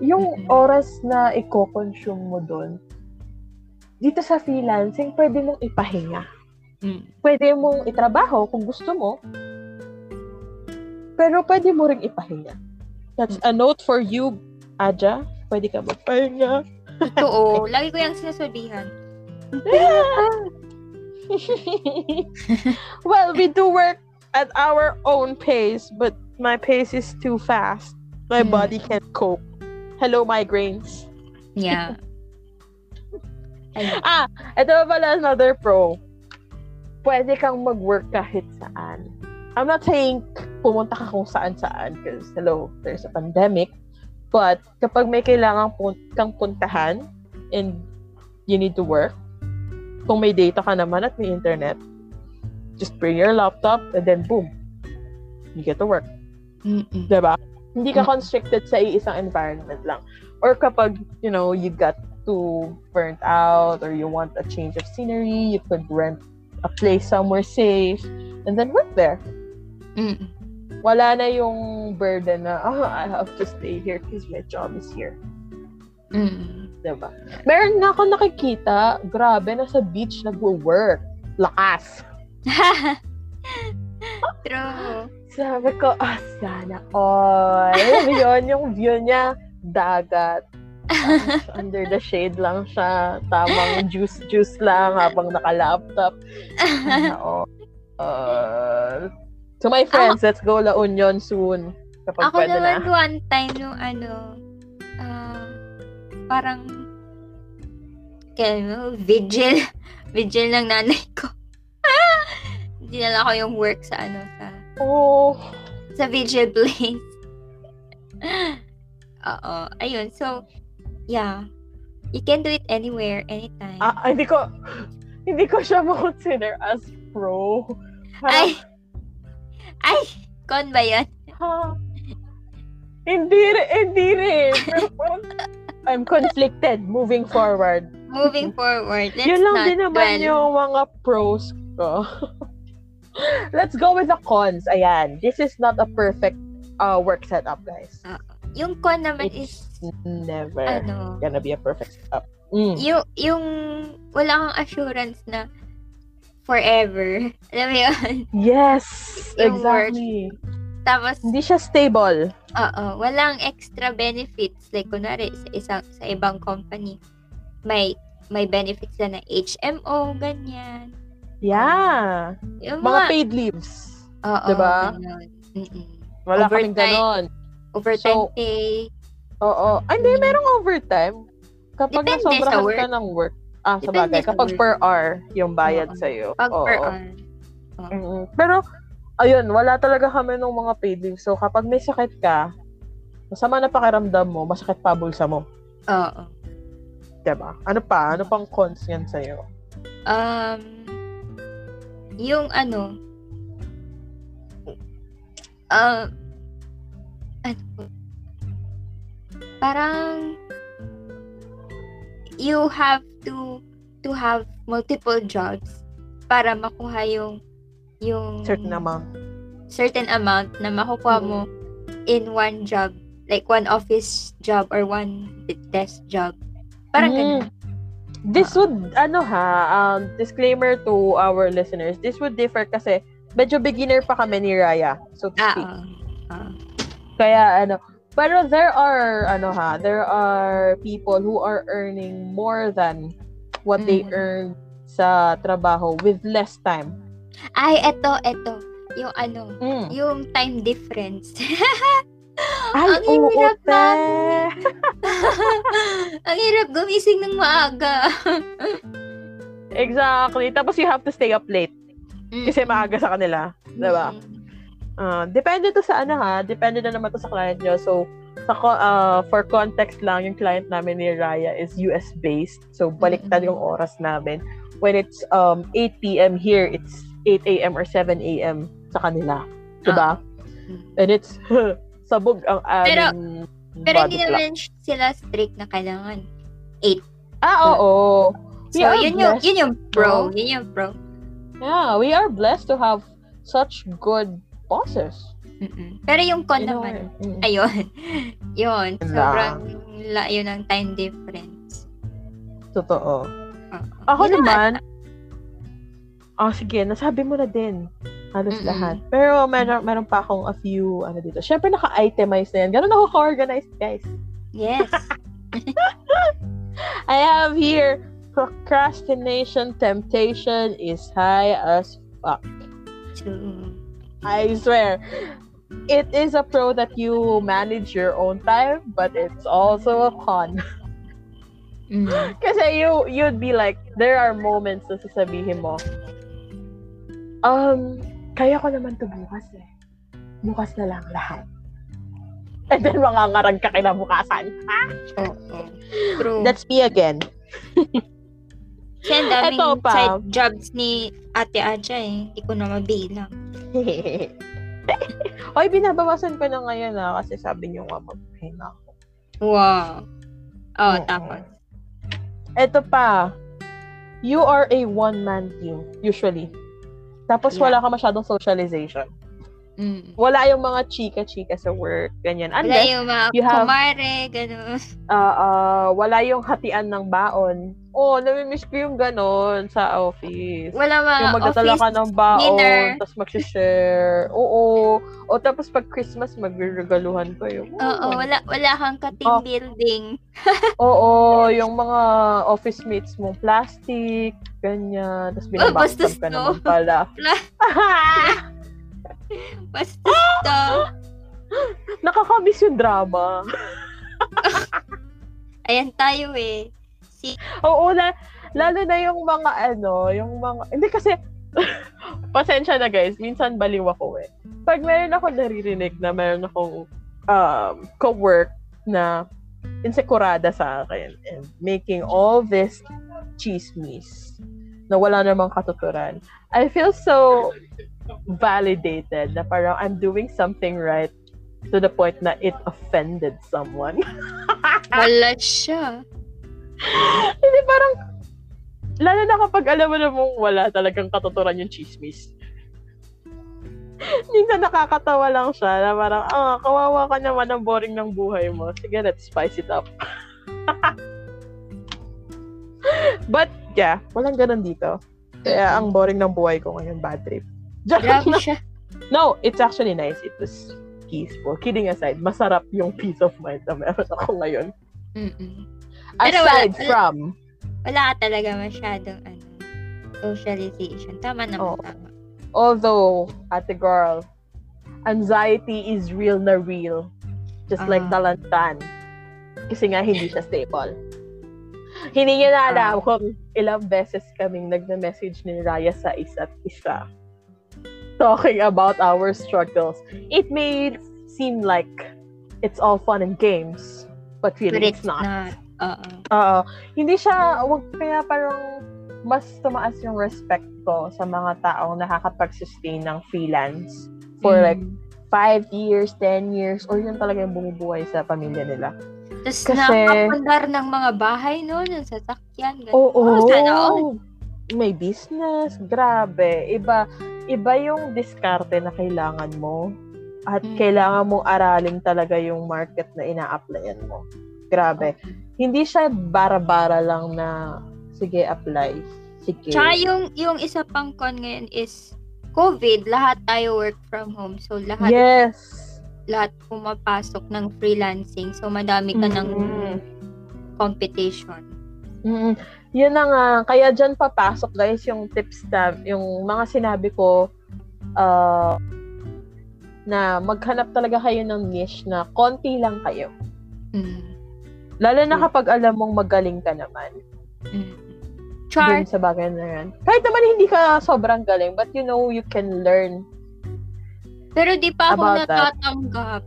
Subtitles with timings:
[0.03, 2.77] Yung oras na i-consume mo dun,
[3.97, 6.37] dito sa freelancing, pwede mong ipahinga
[6.77, 7.01] Mm.
[7.25, 9.17] pwede mong itrabaho kung gusto mo,
[11.17, 12.53] pero pwede mo ring ipahinga.
[13.17, 14.37] That's a note for you,
[14.77, 15.25] Aja.
[15.49, 16.61] Pwede ka magpahinga.
[17.01, 17.65] Totoo.
[17.73, 18.85] Lagi ko yung sinasabihan.
[23.05, 23.99] well, we do work
[24.33, 27.95] at our own pace, but my pace is too fast.
[28.29, 28.51] My Hmm.
[28.51, 29.41] body can't cope.
[29.99, 31.05] Hello, migraines.
[31.55, 31.95] Yeah.
[34.01, 34.25] Ah,
[34.57, 36.01] ito pa pala another pro.
[37.05, 39.05] Pwede kang mag-work kahit saan.
[39.53, 40.25] I'm not saying
[40.65, 43.69] pumunta ka kung saan-saan because, hello, there's a pandemic.
[44.33, 47.05] But, kapag may kailangan pun- kang puntahan
[47.53, 47.77] and
[48.49, 49.13] you need to work,
[50.07, 51.75] kung may data ka naman at may internet,
[52.79, 54.47] just bring your laptop and then boom,
[55.53, 56.07] you get to work.
[56.63, 57.11] Mm-mm.
[57.11, 57.35] Diba?
[57.75, 60.01] Hindi ka constricted sa iisang environment lang.
[60.41, 64.85] Or kapag, you know, you got too burnt out or you want a change of
[64.95, 66.17] scenery, you could rent
[66.63, 68.01] a place somewhere safe
[68.47, 69.19] and then work there.
[69.93, 70.29] Mm-mm.
[70.81, 74.89] Wala na yung burden na, oh, I have to stay here because my job is
[74.93, 75.17] here.
[76.13, 76.66] Mm-mm.
[76.87, 77.11] Diba?
[77.43, 81.03] Meron na ako nakikita, grabe, nasa beach nagwo-work.
[81.35, 82.07] Lakas.
[84.47, 85.11] True.
[85.35, 87.75] Sabi ko, ah, sana all.
[87.75, 89.35] Alam yun, yung view niya,
[89.67, 90.47] dagat.
[90.87, 93.19] Tapos under the shade lang siya.
[93.27, 96.15] Tamang juice-juice lang habang naka-laptop.
[96.87, 97.45] Sana all.
[97.99, 99.09] Uh,
[99.59, 101.73] to my friends, let's go La Union soon.
[102.07, 102.87] Kapag Ako pwede naman na.
[102.87, 104.13] one time nung ano,
[105.01, 105.43] ah,
[106.31, 106.63] parang,
[108.37, 109.65] kaya vigil.
[110.15, 111.27] vigil ng nanay ko.
[112.93, 114.45] Dinala ko yung work sa ano, sa,
[114.77, 115.33] Oh,
[115.97, 117.01] sa vigil place.
[119.33, 119.55] Oo.
[119.81, 120.13] Ayun.
[120.13, 120.45] So,
[121.09, 121.49] yeah.
[122.13, 123.81] You can do it anywhere, anytime.
[123.81, 124.47] ah, hindi ko,
[125.27, 126.79] hindi ko siya ma-consider as
[127.11, 127.67] pro.
[128.23, 128.55] Ay!
[129.83, 129.99] Ay!
[130.47, 131.03] Con ba yun?
[131.35, 131.75] Ha?
[133.03, 134.51] Hindi rin, hindi rin.
[134.63, 135.23] Pero parang,
[135.83, 137.91] I'm conflicted moving forward.
[138.07, 139.11] Moving forward.
[139.15, 140.27] Let's Yun lang not din naman dwell.
[140.27, 142.05] yung mga pros ko.
[143.57, 144.65] Let's go with the cons.
[144.69, 145.19] Ayan.
[145.21, 146.37] This is not a perfect
[146.79, 148.01] uh, work setup, guys.
[148.53, 152.25] Yung con naman is, It's never ano, gonna be a perfect setup.
[152.47, 152.79] Mm.
[152.79, 153.43] yung, yung
[154.15, 155.51] wala kang assurance na
[156.47, 157.27] forever.
[157.53, 158.13] Alam mo yun?
[158.31, 158.85] Yes!
[159.35, 160.31] Yung exactly.
[160.87, 162.31] Tapos, Hindi siya stable.
[162.55, 164.71] oo, walang extra benefits.
[164.71, 166.95] Like, kunwari, sa, isang, sa ibang company,
[167.67, 167.91] may
[168.27, 170.91] may benefits na HMO, ganyan.
[171.39, 172.35] Yeah.
[172.59, 173.71] Yung Mga mga, paid leaves.
[174.25, 175.29] oo, ganun.
[175.53, 175.85] Mm-mm.
[176.25, 176.75] Wala kaming Overtime.
[176.75, 177.23] ganon.
[177.71, 178.91] Overtime So, pay.
[179.39, 179.79] Oo.
[179.85, 181.17] Ay, hindi, merong overtime.
[181.77, 183.35] Kapag Depende nasobrahan ka ng work.
[183.61, 184.19] Ah, sa bagay.
[184.25, 184.57] Kapag work.
[184.57, 185.99] per hour yung bayad Oo.
[185.99, 186.27] sa'yo.
[186.35, 186.65] Pag Oo.
[186.65, 186.99] per hour.
[187.77, 188.21] Mm-mm.
[188.33, 188.65] Pero,
[189.17, 191.21] ayun, wala talaga kami ng mga paid leave.
[191.21, 192.49] So, kapag may sakit ka,
[193.29, 195.45] masama na pakiramdam mo, masakit pa bulsa mo.
[195.85, 196.21] Oo.
[197.27, 197.59] Diba?
[197.67, 198.15] Ano pa?
[198.15, 199.43] Ano pang cons yan sa'yo?
[200.07, 200.63] Um,
[202.15, 202.95] yung ano,
[205.67, 206.07] uh,
[207.43, 207.83] ano?
[209.59, 210.39] Parang,
[212.39, 213.59] you have to,
[214.07, 215.83] to have multiple jobs
[216.31, 217.43] para makuha yung,
[217.99, 219.03] yung Certain amount.
[219.67, 221.43] certain amount na makukuha mo
[222.07, 222.95] in one job.
[223.27, 225.27] Like one office job or one
[225.75, 226.31] desk job.
[226.97, 227.17] Parang Mm.
[227.21, 227.43] ganun.
[228.27, 232.99] This would, ano ha, um, disclaimer to our listeners, this would differ kasi
[233.37, 235.69] medyo beginner pa kami ni Raya, so to Ah, speak.
[235.69, 235.81] oo.
[236.33, 236.51] Ah.
[237.15, 237.77] Kaya ano,
[238.17, 243.13] pero there are, ano ha, there are people who are earning more than
[243.63, 244.11] what they Mm.
[244.11, 244.45] earn
[244.89, 246.97] sa trabaho with less time.
[247.53, 248.59] Ay, eto, eto.
[248.97, 249.85] Yung ano, Mm.
[249.93, 251.37] yung time difference.
[252.77, 253.85] Ay, Ang oo, hirap te.
[256.27, 258.11] Ang hirap gumising ng maaga.
[259.73, 260.53] Exactly.
[260.53, 261.73] Tapos you have to stay up late
[262.31, 263.53] kasi maaga sa kanila.
[263.73, 264.13] Diba?
[264.13, 264.37] Mm.
[264.97, 267.77] Ah, depende to sa ano ha, depende na naman to sa client nyo.
[267.77, 268.09] So,
[268.49, 272.65] sa ah, for context lang, yung client namin ni Raya is US based.
[272.73, 274.41] So, baliktad yung oras namin.
[274.81, 276.33] When it's um 8 p.m.
[276.37, 277.77] here, it's 8 a.m.
[277.77, 278.69] or 7 a.m.
[278.89, 279.45] sa kanila.
[279.85, 280.17] Diba?
[280.65, 280.81] Mm.
[280.97, 281.37] And it's
[282.07, 283.45] sabog ang aming
[283.83, 284.31] Pero body hindi clock.
[284.33, 286.19] naman sila strict na kailangan.
[287.45, 288.33] Ah, oo.
[288.73, 290.33] So, are yun yung, yun yung pro.
[290.33, 290.97] Yun yung pro.
[291.61, 293.05] Yeah, we are blessed to have
[293.45, 295.37] such good bosses.
[295.57, 295.97] Mm-mm.
[296.05, 297.39] Pero yung con You know, naman, mm.
[297.41, 297.75] ayun.
[298.65, 298.89] yun.
[299.01, 299.57] Sobrang
[300.13, 301.89] layo ng time difference.
[302.73, 303.25] Totoo.
[303.25, 303.85] Oo.
[304.07, 304.71] Ako Yun naman,
[306.37, 307.89] oh sige, nasabi mo na din.
[308.33, 308.69] Halos Mm-mm.
[308.69, 308.97] lahat.
[309.09, 311.41] Pero meron, meron pa akong a few, ano dito.
[311.41, 312.71] Siyempre, naka-itemize na yan.
[312.73, 314.05] Ganun ako ka-organized, guys.
[314.53, 314.89] Yes.
[317.09, 318.05] I have here,
[318.37, 322.45] procrastination temptation is high as fuck.
[323.17, 323.73] True.
[324.21, 325.01] I swear.
[325.89, 330.61] It is a pro that you manage your own time, but it's also a con.
[331.87, 332.11] Mm.
[332.43, 335.79] Kasi you, you'd be like, there are moments na sasabihin mo,
[337.47, 337.79] um,
[338.35, 339.67] kaya ko naman to bukas eh.
[340.43, 341.47] Bukas na lang lahat.
[342.67, 344.51] And then mangangarag ka kinabukasan.
[345.23, 345.71] Oo.
[346.19, 346.43] True.
[346.43, 347.23] That's me again.
[348.99, 349.91] Kasi ang daming Eto pa.
[349.95, 352.27] side jobs ni Ate Aja eh.
[352.27, 353.31] Hindi ko na mabilang.
[355.55, 358.89] Hoy, binabawasan ko na ngayon ah, kasi sabi niyo nga magpahinga ako.
[359.39, 360.03] Wow.
[360.75, 361.05] Oh, Oo.
[361.07, 361.41] tapos.
[362.59, 363.31] Ito pa,
[364.19, 366.51] you are a one-man team, usually.
[367.27, 367.63] Tapos Yeah.
[367.67, 369.05] wala ka masyadong socialization.
[369.77, 370.17] Mm.
[370.17, 372.49] Wala yung mga chika-chika sa work, ganyan.
[372.49, 374.79] Wala Unless, yung mga you have- kumare, gano'n.
[375.05, 377.77] ah, ah, wala yung hatian ng baon.
[377.97, 380.69] Oh, namimiss ko yung ganon sa office.
[380.69, 382.93] Wala mga yung magdadala ka ng baon, dinner.
[382.95, 384.29] tapos mag-share.
[384.29, 385.01] Oo.
[385.25, 387.65] O tapos pag Christmas, magregaluhan kayo.
[387.65, 389.41] Oo, wala, wala kang ka-team Oh.
[389.41, 390.21] building.
[390.79, 391.09] Oo,
[391.49, 391.99] yung mga
[392.45, 395.33] office mates mo, plastic, ganyan.
[395.33, 396.29] Tapos Oh, bastos binabangsab ka to.
[396.29, 396.97] naman pala.
[399.73, 400.13] Basta
[400.45, 400.61] to.
[402.05, 403.41] Nakakamiss yung drama.
[405.67, 406.71] Ayan tayo eh.
[407.17, 407.33] Si,
[407.65, 408.13] Oo, na,
[408.53, 411.17] lalo na yung mga ano, yung mga, hindi kasi,
[412.35, 414.29] pasensya na guys, minsan baliw ako eh.
[414.63, 416.85] Pag meron ako naririnig na meron akong
[417.25, 418.53] um, co-work
[418.85, 419.25] na
[419.81, 422.85] insekurada sa akin and making all this
[423.41, 424.37] chismis
[424.87, 426.21] na wala namang katuturan,
[426.53, 427.51] I feel so
[428.39, 431.11] validated na parang I'm doing something right
[431.71, 433.99] to the point na it offended someone.
[434.93, 436.07] wala siya.
[437.41, 437.93] Hindi parang,
[439.01, 442.33] lalo na kapag alam mo na mong wala talagang katuturan yung chismis.
[444.29, 448.69] Minsan nakakatawa lang siya na parang, ah, kawawa ka naman ang boring ng buhay mo.
[448.77, 449.89] Sige, let's spice it up.
[453.33, 455.01] But, yeah, walang ganun dito.
[455.41, 457.43] Kaya ang boring ng buhay ko ngayon, bad trip.
[457.87, 458.59] Grabe siya.
[459.11, 460.19] no, it's actually nice.
[460.23, 460.75] It was
[461.07, 461.55] peaceful.
[461.59, 464.67] Kidding aside, masarap yung peace of mind na meron ako ngayon.
[465.15, 465.76] Mm-mm.
[466.17, 467.15] Pero Aside wala- from,
[467.87, 469.43] Wala ka talaga masyadong ano,
[470.19, 471.15] socialization.
[471.23, 471.79] Tama naman, Oo.
[471.79, 472.09] tama.
[472.51, 474.25] although, ate girl,
[475.05, 477.07] anxiety is real na real.
[477.69, 478.19] Just like Ah.
[478.19, 478.79] talantan.
[479.69, 480.95] Kasi nga, hindi siya stable.
[482.11, 483.03] Hindi niya na alam Ah.
[483.03, 483.23] kung
[483.55, 487.07] ilang beses kaming nagna-message ni Raya sa isa't isa.
[488.17, 490.01] Talking about our struggles.
[490.27, 490.97] It may
[491.29, 491.89] seem like
[492.65, 494.09] it's all fun and games,
[494.41, 495.53] but really But it's not.
[495.79, 496.07] Oo.
[496.31, 496.59] Oo.
[496.93, 498.81] Hindi siya, wag, kaya parang
[499.25, 504.07] mas tumaas yung respect ko sa mga taong nakakapag-sustain ng freelance
[504.39, 504.95] for like Mm.
[505.27, 508.95] 5 years, 10 years, or yun talaga yung bumubuhay sa pamilya nila.
[509.43, 511.83] Tapos Kasi- nakapandar ng mga bahay, no?
[511.83, 512.87] Ng sasakyan.
[512.95, 513.11] Oo.
[513.11, 514.15] Oh, sana all.
[514.71, 515.75] May business.
[515.87, 516.67] Grabe.
[516.67, 517.07] Iba,
[517.47, 519.91] iba yung diskarte na kailangan mo.
[520.47, 520.75] At Mm.
[520.79, 524.23] kailangan mong aralin talaga yung market na ina-applyan mo.
[524.67, 525.15] Grabe.
[525.57, 527.81] Hindi siya bara-bara lang na,
[528.13, 528.97] sige, apply.
[529.41, 529.73] Sige.
[529.73, 532.13] Tsaka yung, yung isa pang con ngayon is
[532.53, 534.57] COVID, lahat tayo work from home.
[534.57, 535.57] So, lahat Yes.
[536.27, 538.51] lahat pumapasok ng freelancing.
[538.51, 539.97] So, madami ka ng Mm.
[540.75, 541.63] competition.
[542.27, 542.53] Mm,
[542.91, 543.45] yun na nga.
[543.71, 547.47] Kaya dyan papasok, guys, yung tips na, yung mga sinabi ko,
[548.17, 548.75] uh,
[550.07, 553.27] na maghanap talaga kayo ng niche na konti lang kayo.
[553.91, 554.36] Mm.
[554.97, 555.43] Lalo na Mm.
[555.49, 557.11] kapag alam mong magaling ka naman.
[557.69, 557.93] Mm.
[558.67, 559.87] Char, Dun sa bagay na yan.
[560.03, 563.23] Kahit naman hindi ka sobrang galing, but you know, you can learn.
[564.57, 566.41] pero di pa ako About natatanggap.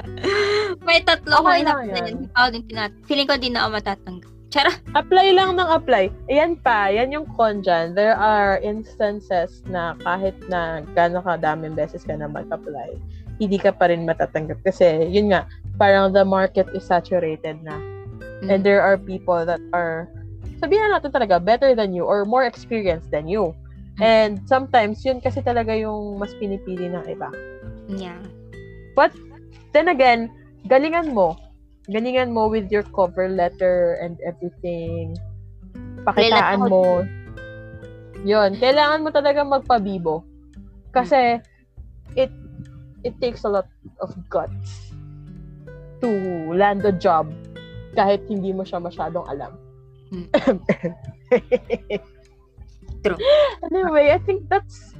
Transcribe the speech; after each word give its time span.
May 0.86 1.00
tatlo 1.00 1.40
ko 1.40 1.48
Okay 1.48 1.64
yan. 1.64 2.04
Hindi 2.04 2.28
pa 2.28 2.38
ako 2.44 2.48
din 2.52 2.64
tinat... 2.68 2.92
Feeling 3.08 3.24
ko 3.24 3.34
di 3.40 3.48
na 3.48 3.64
ako 3.64 3.80
matatanggap. 3.80 4.32
Chara. 4.50 4.72
Apply 4.98 5.30
lang 5.32 5.56
ng 5.56 5.70
apply. 5.70 6.10
Ayan 6.26 6.58
pa, 6.58 6.90
yan 6.90 7.14
yung 7.14 7.24
con 7.38 7.62
dyan. 7.62 7.94
There 7.94 8.18
are 8.18 8.58
instances 8.60 9.62
na 9.70 9.94
kahit 10.02 10.34
na 10.50 10.82
gano'ng 10.92 11.22
kadaming 11.22 11.78
beses 11.78 12.02
ka 12.02 12.18
na 12.18 12.26
mag-apply, 12.26 12.98
hindi 13.40 13.56
ka 13.56 13.72
pa 13.72 13.88
rin 13.88 14.04
matatanggap. 14.04 14.60
Kasi, 14.62 15.08
yun 15.08 15.32
nga, 15.32 15.48
parang 15.80 16.12
the 16.12 16.22
market 16.22 16.68
is 16.76 16.84
saturated 16.84 17.64
na. 17.64 17.80
And 18.44 18.60
there 18.60 18.84
are 18.84 19.00
people 19.00 19.48
that 19.48 19.60
are, 19.72 20.12
sabihin 20.60 20.92
na 20.92 21.00
natin 21.00 21.16
talaga, 21.16 21.40
better 21.40 21.72
than 21.72 21.96
you 21.96 22.04
or 22.04 22.28
more 22.28 22.44
experienced 22.44 23.08
than 23.08 23.24
you. 23.24 23.56
And 23.96 24.44
sometimes, 24.44 25.00
yun 25.04 25.24
kasi 25.24 25.40
talaga 25.40 25.72
yung 25.72 26.20
mas 26.20 26.36
pinipili 26.36 26.92
ng 26.92 27.04
iba. 27.08 27.32
Yeah. 27.88 28.20
Then 29.72 29.88
again, 29.88 30.28
galingan 30.68 31.16
mo. 31.16 31.40
Galingan 31.88 32.36
mo 32.36 32.48
with 32.48 32.68
your 32.68 32.84
cover 32.92 33.28
letter 33.28 33.96
and 34.04 34.20
everything. 34.20 35.16
Pakitaan 36.04 36.68
mo. 36.68 37.08
Yun. 38.20 38.56
Kailangan 38.60 39.00
mo 39.00 39.08
talaga 39.12 39.40
magpabibo. 39.44 40.24
Kasi, 40.92 41.40
it 42.16 42.32
it 43.04 43.14
takes 43.20 43.44
a 43.44 43.50
lot 43.50 43.68
of 44.00 44.12
guts 44.28 44.92
to 46.00 46.08
land 46.54 46.84
a 46.84 46.92
job 46.92 47.28
kahit 47.94 48.24
hindi 48.30 48.52
mo 48.52 48.62
siya 48.62 48.80
masyadong 48.80 49.26
alam. 49.28 49.52
Hmm. 50.10 50.26
True. 53.04 53.20
Anyway, 53.72 54.12
I 54.12 54.18
think 54.18 54.48
that's 54.48 54.92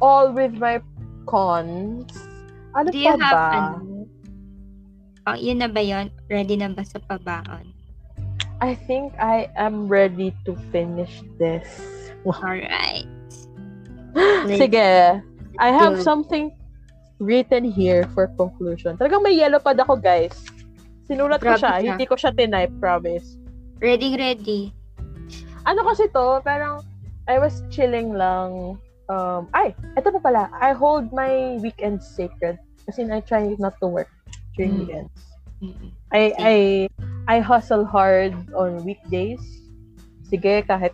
all 0.00 0.32
with 0.32 0.56
my 0.56 0.80
cons. 1.28 2.08
Ano 2.72 2.88
Do 2.88 2.96
you 2.96 3.12
pa 3.12 3.20
have, 3.20 3.36
ba? 3.36 3.48
ano? 3.52 4.08
Oh, 5.28 5.36
yun 5.38 5.60
na 5.60 5.68
ba 5.68 5.82
yun? 5.84 6.10
Ready 6.26 6.56
na 6.56 6.72
ba 6.72 6.82
sa 6.82 6.98
pabaon? 6.98 7.70
I 8.62 8.74
think 8.74 9.12
I 9.18 9.50
am 9.58 9.86
ready 9.90 10.34
to 10.46 10.54
finish 10.70 11.22
this. 11.36 11.66
Alright. 12.24 13.10
Sige. 14.58 15.20
I 15.58 15.68
have 15.68 16.00
something 16.00 16.54
written 17.22 17.62
here 17.62 18.02
for 18.10 18.26
conclusion. 18.34 18.98
Talagang 18.98 19.22
may 19.22 19.38
yellow 19.38 19.62
pad 19.62 19.78
ako, 19.78 19.94
guys. 19.94 20.34
Sinulat 21.06 21.38
ko 21.38 21.54
Grabe 21.54 21.62
siya. 21.62 21.70
siya. 21.78 21.82
Hindi 21.94 22.04
ko 22.10 22.14
siya 22.18 22.34
tinype, 22.34 22.74
promise. 22.82 23.38
Ready, 23.78 24.18
ready. 24.18 24.74
Ano 25.62 25.86
kasi 25.86 26.10
to, 26.10 26.42
parang 26.42 26.82
I 27.30 27.38
was 27.38 27.62
chilling 27.70 28.18
lang. 28.18 28.78
Um, 29.06 29.46
ay, 29.54 29.74
ito 29.94 30.10
pa 30.10 30.18
pala. 30.18 30.42
I 30.58 30.74
hold 30.74 31.14
my 31.14 31.58
weekends 31.62 32.02
sacred. 32.02 32.58
Kasi 32.86 33.06
I 33.06 33.22
try 33.22 33.54
not 33.62 33.78
to 33.78 33.86
work 33.86 34.10
during 34.58 34.74
Mm. 34.74 34.80
weekends. 34.82 35.18
Mm-mm. 35.62 35.90
I, 36.10 36.22
I, 36.42 36.56
I 37.30 37.36
hustle 37.38 37.86
hard 37.86 38.34
on 38.58 38.82
weekdays. 38.82 39.38
Sige, 40.26 40.66
kahit 40.66 40.90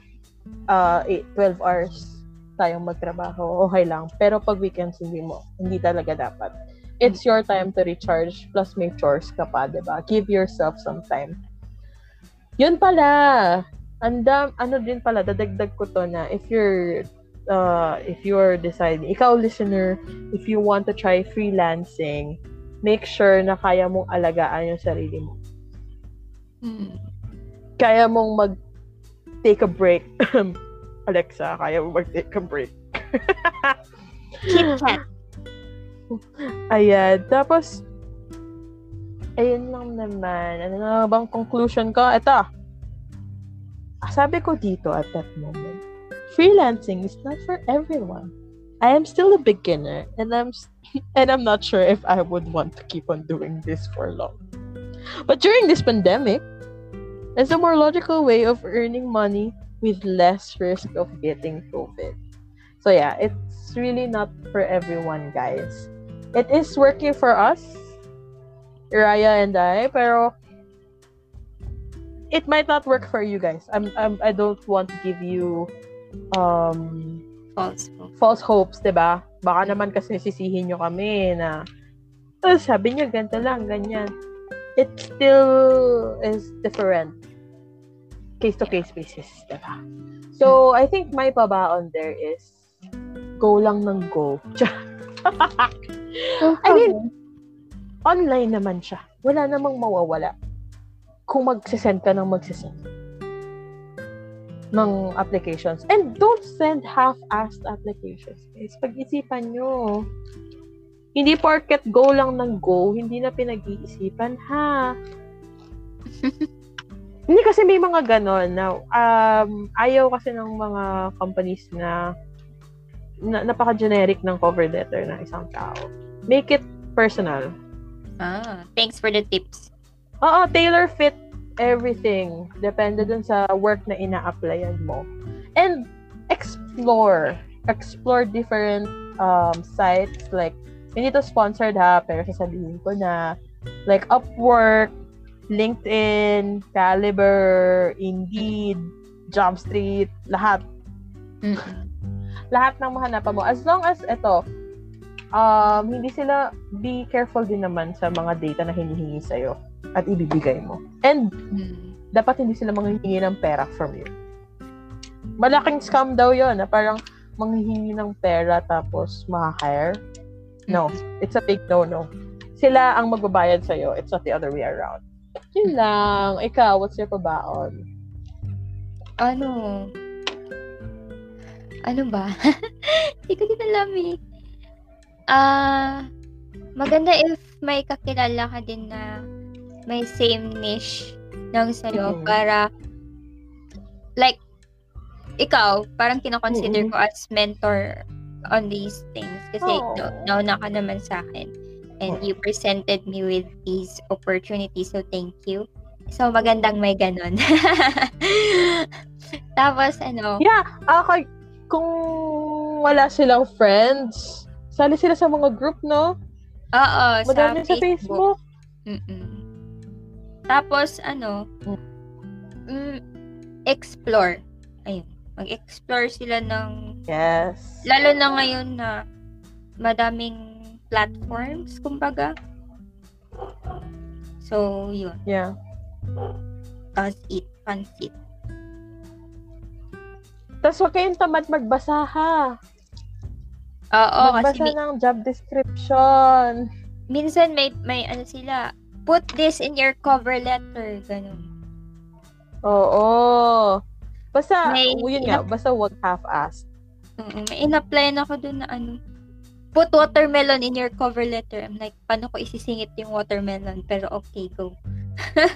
uh, 0.69 1.01
8, 1.09 1.25
12 1.57 1.65
hours 1.65 2.18
tayong 2.59 2.83
magtrabaho, 2.83 3.65
okay 3.71 3.87
lang. 3.87 4.11
Pero 4.19 4.43
pag 4.43 4.59
weekends, 4.59 4.99
hindi 4.99 5.23
mo. 5.23 5.47
Hindi 5.63 5.79
talaga 5.79 6.19
dapat. 6.19 6.51
It's 6.99 7.23
your 7.23 7.47
time 7.47 7.71
to 7.79 7.87
recharge, 7.87 8.51
plus 8.51 8.75
may 8.75 8.91
chores 8.99 9.31
ka 9.31 9.47
pa, 9.47 9.71
di 9.71 9.79
ba? 9.87 10.03
Give 10.11 10.27
yourself 10.27 10.75
some 10.83 11.07
time. 11.07 11.39
Yun 12.59 12.75
pala. 12.75 13.63
Andam, 14.03 14.51
ano 14.59 14.83
din 14.83 14.99
pala, 14.99 15.23
dadagdag 15.23 15.79
ko 15.79 15.87
to 15.87 16.11
na 16.11 16.27
if 16.27 16.43
you're 16.51 17.07
uh, 17.47 18.03
if 18.03 18.27
you're 18.27 18.59
deciding, 18.59 19.07
ikaw 19.09 19.39
listener, 19.39 19.99
if 20.35 20.51
you 20.51 20.59
want 20.59 20.87
to 20.87 20.95
try 20.95 21.23
freelancing, 21.23 22.39
make 22.83 23.07
sure 23.07 23.43
na 23.43 23.55
kaya 23.55 23.87
mong 23.87 24.07
alagaan 24.11 24.75
yung 24.75 24.83
sarili 24.83 25.19
mo. 25.23 25.35
Mm. 26.63 26.99
Kaya 27.79 28.11
mong 28.11 28.31
mag 28.35 28.53
take 29.43 29.63
a 29.63 29.71
break. 29.71 30.03
Alexa, 31.09 31.57
kaya 31.57 31.81
mo 31.81 31.97
mag 31.97 32.13
take 32.13 32.37
a 32.37 32.43
break. 32.45 32.73
Kit 34.45 34.77
Kat. 34.77 35.01
Ayan. 36.69 37.25
Tapos, 37.33 37.81
ayun 39.41 39.73
lang 39.73 39.97
naman. 39.97 40.69
Ano 40.69 40.77
na 40.77 41.09
bang 41.09 41.25
conclusion 41.29 41.97
ko? 41.97 42.05
Ito. 42.13 42.45
Sabi 44.13 44.39
ko 44.45 44.55
dito 44.55 44.93
at 44.93 45.09
that 45.17 45.27
moment, 45.41 45.81
freelancing 46.37 47.03
is 47.03 47.17
not 47.25 47.37
for 47.49 47.61
everyone. 47.67 48.31
I 48.79 48.95
am 48.95 49.03
still 49.03 49.35
a 49.35 49.43
beginner 49.43 50.07
and 50.23 50.31
I'm 50.31 50.55
and 51.19 51.35
I'm 51.35 51.43
not 51.43 51.67
sure 51.67 51.83
if 51.83 51.99
I 52.07 52.23
would 52.23 52.47
want 52.55 52.79
to 52.79 52.87
keep 52.87 53.11
on 53.11 53.27
doing 53.27 53.59
this 53.67 53.91
for 53.91 54.15
long. 54.15 54.39
But 55.27 55.41
during 55.43 55.67
this 55.67 55.83
pandemic, 55.83 56.39
it's 57.35 57.51
a 57.51 57.59
more 57.59 57.75
logical 57.75 58.23
way 58.23 58.47
of 58.47 58.63
earning 58.63 59.11
money 59.11 59.51
with 59.81 60.03
less 60.05 60.59
risk 60.61 60.89
of 60.97 61.09
getting 61.21 61.63
COVID. 61.73 62.15
So 62.81 62.91
yeah, 62.91 63.17
it's 63.21 63.75
really 63.77 64.07
not 64.07 64.31
for 64.53 64.63
everyone, 64.63 65.31
guys. 65.35 65.89
It 66.35 66.51
is 66.51 66.77
working 66.77 67.15
for 67.15 67.37
us, 67.37 67.65
Raya 68.93 69.43
and 69.43 69.57
I, 69.57 69.89
pero 69.89 70.35
it 72.31 72.47
might 72.47 72.69
not 72.69 72.87
work 72.87 73.11
for 73.11 73.23
you 73.23 73.39
guys. 73.39 73.69
I'm, 73.73 73.91
I'm 73.97 74.21
I 74.23 74.33
don't 74.33 74.61
want 74.69 74.89
to 74.91 74.99
give 75.03 75.21
you 75.23 75.67
um 76.37 77.25
False 77.59 77.91
hope. 77.99 78.15
false 78.15 78.41
hopes, 78.41 78.79
'di 78.79 78.95
ba? 78.95 79.19
Baka 79.43 79.75
naman 79.75 79.91
kasi 79.91 80.15
sisihin 80.23 80.71
nyo 80.71 80.79
kami 80.79 81.35
na 81.35 81.67
oh, 82.47 82.55
sabi 82.55 82.95
niyo 82.95 83.11
ganito 83.11 83.43
lang, 83.43 83.67
ganyan. 83.67 84.07
It 84.79 84.95
still 84.95 86.15
is 86.23 86.55
different. 86.63 87.11
Case 88.39 88.55
to 88.63 88.67
case 88.71 88.95
basis, 88.95 89.27
'di 89.51 89.59
ba? 89.59 89.83
So, 90.39 90.71
I 90.71 90.87
think 90.87 91.11
my 91.11 91.35
pabaon 91.35 91.91
there 91.91 92.15
is 92.15 92.55
go 93.43 93.59
lang 93.59 93.83
ng 93.83 94.07
go. 94.15 94.39
I 96.67 96.71
mean, 96.71 97.11
online 98.07 98.55
naman 98.55 98.79
siya. 98.79 99.03
Wala 99.27 99.51
namang 99.51 99.83
mawawala. 99.83 100.39
Kung 101.27 101.51
magsisend 101.51 102.07
ka 102.07 102.15
ng 102.15 102.31
magsisend 102.31 102.79
ng 104.73 105.17
applications. 105.17 105.85
And 105.89 106.17
don't 106.17 106.45
send 106.45 106.85
half-assed 106.85 107.65
applications. 107.65 108.45
Guys, 108.53 108.77
pag-isipan 108.81 109.53
nyo. 109.53 110.05
Hindi 111.17 111.35
porket 111.41 111.83
go 111.89 112.13
lang 112.13 112.37
ng 112.37 112.61
go, 112.61 112.93
hindi 112.93 113.19
na 113.19 113.33
pinag-iisipan, 113.33 114.37
ha? 114.47 114.93
hindi 117.29 117.45
kasi 117.45 117.61
may 117.69 117.77
mga 117.77 118.09
ganon 118.09 118.57
na 118.57 118.81
um, 118.89 119.69
ayaw 119.77 120.09
kasi 120.17 120.33
ng 120.33 120.57
mga 120.57 121.13
companies 121.21 121.69
na, 121.77 122.17
na 123.21 123.45
napaka-generic 123.45 124.25
ng 124.25 124.41
cover 124.41 124.65
letter 124.65 125.05
ng 125.05 125.21
isang 125.21 125.45
tao. 125.53 125.77
Make 126.25 126.49
it 126.49 126.65
personal. 126.97 127.53
Ah, 128.17 128.65
thanks 128.73 128.97
for 128.97 129.13
the 129.13 129.23
tips. 129.29 129.69
Oo, 130.25 130.49
tailor 130.51 130.89
fit 130.89 131.15
everything. 131.61 132.49
Depende 132.65 133.05
dun 133.05 133.21
sa 133.21 133.45
work 133.53 133.85
na 133.85 133.95
ina-applyan 134.01 134.81
mo. 134.89 135.05
And 135.53 135.85
explore. 136.33 137.37
Explore 137.69 138.25
different 138.25 138.89
um, 139.21 139.61
sites. 139.63 140.33
Like, 140.33 140.57
hindi 140.97 141.13
to 141.13 141.23
sponsored 141.23 141.77
ha, 141.77 142.01
pero 142.01 142.25
sasabihin 142.25 142.81
ko 142.83 142.97
na 142.97 143.37
like 143.85 144.09
Upwork, 144.09 144.91
LinkedIn, 145.49 146.61
Caliber, 146.77 147.93
Indeed, 147.97 148.77
Jobstreet, 149.33 150.09
lahat. 150.29 150.61
Mm-mm. 151.41 151.89
Lahat 152.49 152.77
ng 152.81 152.93
mahanapan 152.97 153.33
mo. 153.37 153.43
As 153.45 153.65
long 153.65 153.85
as 153.85 154.01
ito, 154.05 154.45
um, 155.33 155.85
hindi 155.89 156.09
sila, 156.13 156.53
be 156.81 157.05
careful 157.09 157.45
din 157.45 157.65
naman 157.65 157.93
sa 157.97 158.09
mga 158.13 158.41
data 158.41 158.63
na 158.69 158.73
hinihingi 158.73 159.21
sa'yo 159.21 159.57
at 159.97 160.05
ibibigay 160.09 160.61
mo. 160.65 160.81
And 161.05 161.33
Mm. 161.33 161.97
dapat 162.13 162.41
hindi 162.41 162.57
sila 162.57 162.73
manghihingi 162.73 163.21
ng 163.21 163.37
pera 163.41 163.69
from 163.77 163.97
you. 163.97 164.09
Malaking 165.39 165.81
scam 165.81 166.17
daw 166.17 166.33
yon 166.33 166.59
na 166.59 166.67
parang 166.67 166.99
manghihingi 167.39 167.95
ng 167.95 168.17
pera 168.19 168.65
tapos 168.65 169.25
makahire. 169.31 169.97
No, 170.69 170.93
it's 171.25 171.37
a 171.39 171.45
big 171.45 171.65
no-no. 171.71 172.05
Sila 172.59 172.99
ang 172.99 173.09
magbabayad 173.15 173.65
sa'yo. 173.65 173.95
It's 173.97 174.11
not 174.13 174.27
the 174.27 174.35
other 174.35 174.51
way 174.53 174.67
around. 174.67 175.01
Yun 175.57 175.75
lang. 175.75 176.33
Ikaw, 176.43 176.79
what's 176.79 176.99
your 176.99 177.11
pabaon? 177.11 177.83
Ano? 179.19 179.87
Ano 181.83 182.03
ba? 182.11 182.31
Hindi 183.25 183.35
ko 183.35 183.45
din 183.49 183.63
alam 183.73 183.91
eh. 183.97 184.15
Ah, 185.29 186.09
maganda 186.73 187.13
if 187.13 187.37
may 187.61 187.85
kakilala 187.85 188.49
ka 188.49 188.59
din 188.65 188.89
na 188.89 189.21
may 189.85 190.05
same 190.05 190.53
niche 190.57 191.17
ng 191.53 191.69
sa'yo 191.73 192.21
Mhm. 192.21 192.25
para 192.25 192.69
like 194.17 194.41
ikaw, 195.39 195.85
parang 195.97 196.19
kinoconsider 196.21 196.89
Mhm. 196.89 196.93
ko 196.93 196.97
as 196.99 197.29
mentor 197.31 198.03
on 198.51 198.71
these 198.73 199.05
things 199.13 199.43
kasi 199.53 199.69
Oo. 199.69 199.95
no, 199.97 200.07
nauna 200.25 200.57
ka 200.59 200.69
naman 200.71 200.99
sa 201.03 201.21
akin 201.21 201.49
and 202.01 202.23
you 202.23 202.35
presented 202.35 203.07
me 203.07 203.23
with 203.23 203.47
these 203.65 204.01
opportunities 204.11 204.91
so 204.91 205.03
thank 205.11 205.35
you. 205.45 205.67
So 206.09 206.33
magandang 206.33 206.81
may 206.81 206.95
ganon. 206.95 207.37
Tapos 209.59 209.99
ano, 210.01 210.39
Yeah, 210.41 210.63
ah, 210.87 211.05
kay- 211.05 211.29
kung 211.69 211.85
wala 212.81 213.13
silang 213.13 213.45
friends, 213.59 214.47
sali 214.73 214.97
sila 214.97 215.13
sa 215.13 215.29
mga 215.29 215.53
group, 215.59 215.77
no? 215.85 216.17
oo, 216.73 217.07
Madami 217.29 217.61
sa 217.65 217.77
Facebook. 217.77 218.41
Mm-mm. 218.89 219.37
Tapos, 220.49 220.97
ano, 221.05 221.45
mm, 222.65 223.05
explore. 223.69 224.41
Ayun. 224.89 225.05
Mag-explore 225.37 226.09
sila 226.09 226.41
ng, 226.41 227.05
Yes. 227.05 227.85
lalo 227.85 228.17
na 228.17 228.29
ngayon 228.33 228.81
na 228.81 229.05
madaming 229.77 230.48
platforms, 230.89 231.81
kumbaga. 231.81 232.33
So, 234.43 234.89
yun. 234.91 235.17
Yeah. 235.29 235.55
Does 236.97 237.17
it, 237.29 237.45
pansit. 237.69 238.13
Tapos 240.59 240.79
huwag 240.83 240.95
kayong 240.97 241.21
tamad 241.21 241.47
magbasa, 241.47 242.03
ha? 242.03 242.59
Oo, 243.89 244.23
kasi 244.43 244.61
magbasa 244.61 244.65
ng 244.75 244.93
job 245.01 245.17
description. 245.23 246.69
minsan 247.09 247.57
may, 247.57 247.73
may 247.89 248.05
ano 248.05 248.21
sila, 248.27 248.77
put 249.09 249.25
this 249.33 249.65
in 249.65 249.73
your 249.79 249.97
cover 250.05 250.37
letter, 250.37 251.01
ganun. 251.09 251.41
Oo. 252.61 253.81
Basta, 254.29 254.77
May- 254.77 254.93
yun 254.93 255.25
nga, 255.25 255.41
basta 255.41 255.73
wag 255.73 255.97
half-assed. 256.05 256.69
Oo, 257.17 257.41
may 257.49 257.65
in-apply 257.65 258.13
ako 258.21 258.37
dun 258.37 258.61
na 258.61 258.69
ano, 258.69 259.01
put 259.73 259.93
watermelon 259.93 260.63
in 260.63 260.75
your 260.75 260.89
cover 260.91 261.25
letter. 261.25 261.61
I'm 261.61 261.77
like, 261.79 261.95
paano 262.09 262.31
ko 262.33 262.39
isisingit 262.41 262.91
yung 262.97 263.11
watermelon? 263.11 263.85
Pero 263.87 264.09
okay, 264.11 264.49
go. 264.57 264.75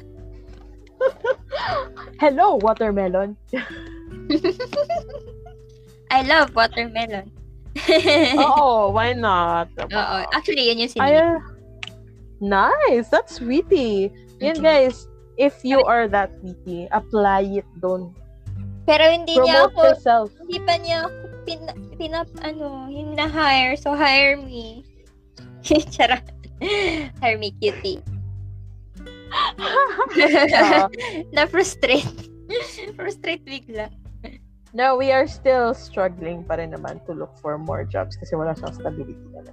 Hello, 2.21 2.57
watermelon. 2.63 3.37
I 6.11 6.23
love 6.23 6.55
watermelon. 6.55 7.33
Oo, 8.39 8.93
why 8.93 9.13
not? 9.17 9.73
Oo. 9.81 10.17
Actually, 10.31 10.69
yun 10.69 10.85
yung 10.85 10.93
siningit. 10.93 11.25
Ay, 11.25 11.41
nice. 12.39 13.09
That's 13.09 13.41
witty. 13.41 14.13
Yun, 14.39 14.61
Mhm. 14.61 14.65
guys. 14.65 15.09
If 15.41 15.65
you 15.65 15.81
are 15.83 16.07
that 16.13 16.31
witty, 16.45 16.87
apply 16.93 17.65
it. 17.65 17.69
Don't 17.81 18.13
Pero 18.85 19.09
hindi 19.09 19.39
niya 19.41 19.65
promote 19.65 19.73
ako, 19.73 19.81
yourself. 19.89 20.29
hindi 20.45 20.59
pa 20.61 20.75
niya 20.77 21.09
ako 21.09 21.17
pin, 21.47 21.61
pinap, 21.99 22.29
ano, 22.43 22.87
hina-hire. 22.87 23.77
So, 23.77 23.95
hire 23.95 24.37
me. 24.37 24.85
Charot. 25.63 26.23
hire 27.21 27.39
me, 27.39 27.53
cutie. 27.61 28.03
Na-frustrate. 31.33 32.29
Frustrate 32.97 33.45
bigla. 33.45 33.89
no, 34.75 34.97
we 34.97 35.13
are 35.13 35.27
still 35.27 35.75
struggling 35.75 36.45
pa 36.45 36.57
rin 36.57 36.73
naman 36.73 37.01
to 37.05 37.13
look 37.13 37.33
for 37.41 37.57
more 37.57 37.85
jobs 37.85 38.17
kasi 38.17 38.37
wala 38.37 38.57
siyang 38.57 38.77
stability 38.77 39.17
talaga. 39.33 39.53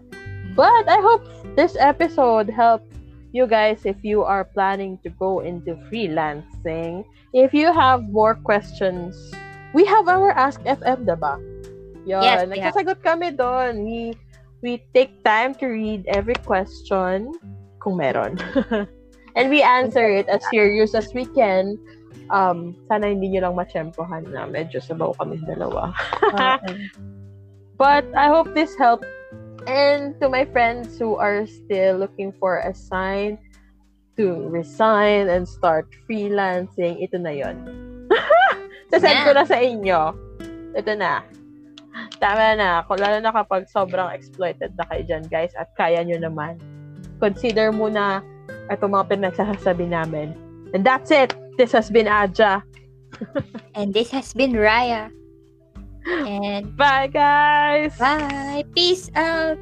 But 0.56 0.88
I 0.88 1.00
hope 1.00 1.24
this 1.56 1.76
episode 1.80 2.50
helped 2.50 2.92
you 3.32 3.48
guys 3.48 3.86
if 3.86 4.04
you 4.04 4.24
are 4.24 4.44
planning 4.44 5.00
to 5.04 5.10
go 5.10 5.40
into 5.40 5.76
freelancing. 5.88 7.06
If 7.32 7.54
you 7.54 7.72
have 7.72 8.10
more 8.10 8.36
questions, 8.36 9.16
we 9.74 9.86
have 9.86 10.10
our 10.10 10.34
Ask 10.34 10.60
FM, 10.66 11.06
diba? 11.06 11.38
Yun, 12.10 12.26
Yes, 12.26 12.50
nagsasagot 12.50 13.06
kami 13.06 13.38
doon. 13.38 13.86
We, 13.86 14.18
we 14.66 14.82
take 14.98 15.22
time 15.22 15.54
to 15.62 15.70
read 15.70 16.10
every 16.10 16.36
question 16.42 17.30
kung 17.78 18.02
meron. 18.02 18.42
And 19.38 19.54
we 19.54 19.62
answer 19.62 20.10
it 20.10 20.26
as 20.26 20.42
serious 20.50 20.98
as 20.98 21.14
we 21.14 21.30
can. 21.38 21.78
Um, 22.34 22.74
sana 22.90 23.14
hindi 23.14 23.30
nyo 23.30 23.50
lang 23.50 23.56
matsyempohan 23.62 24.34
na 24.34 24.50
medyo 24.50 24.82
sabaw 24.82 25.14
kami 25.22 25.38
dalawa. 25.46 25.94
But 27.80 28.10
I 28.18 28.28
hope 28.28 28.52
this 28.58 28.74
helped. 28.76 29.08
And 29.70 30.18
to 30.20 30.28
my 30.28 30.50
friends 30.50 30.98
who 30.98 31.16
are 31.16 31.46
still 31.46 32.02
looking 32.02 32.34
for 32.42 32.60
a 32.60 32.74
sign 32.74 33.38
to 34.18 34.50
resign 34.50 35.30
and 35.30 35.48
start 35.48 35.88
freelancing, 36.10 37.00
ito 37.00 37.22
na 37.22 37.32
yon. 37.32 37.56
Sasend 38.92 39.24
ko 39.24 39.32
na 39.32 39.46
sa 39.46 39.62
inyo. 39.62 40.12
Ito 40.76 40.92
na. 40.98 41.24
Tama 42.20 42.60
na. 42.60 42.84
Lalo 42.84 43.18
na 43.24 43.32
kapag 43.32 43.68
sobrang 43.72 44.12
exploited 44.12 44.76
na 44.76 44.84
kayo 44.92 45.04
dyan, 45.08 45.24
guys, 45.32 45.56
at 45.56 45.72
kaya 45.80 46.04
nyo 46.04 46.20
naman, 46.20 46.60
consider 47.24 47.72
muna 47.72 48.24
itong 48.72 48.92
mga 48.96 49.08
pinagsasabi 49.16 49.88
namin. 49.88 50.36
And 50.76 50.84
that's 50.86 51.10
it. 51.10 51.34
This 51.58 51.72
has 51.72 51.90
been 51.90 52.08
Aja. 52.08 52.62
And 53.78 53.96
this 53.96 54.12
has 54.12 54.36
been 54.36 54.54
Raya. 54.54 55.10
And 56.06 56.76
Bye, 56.78 57.12
guys! 57.12 57.98
bye. 57.98 58.64
Peace 58.76 59.12
out. 59.16 59.60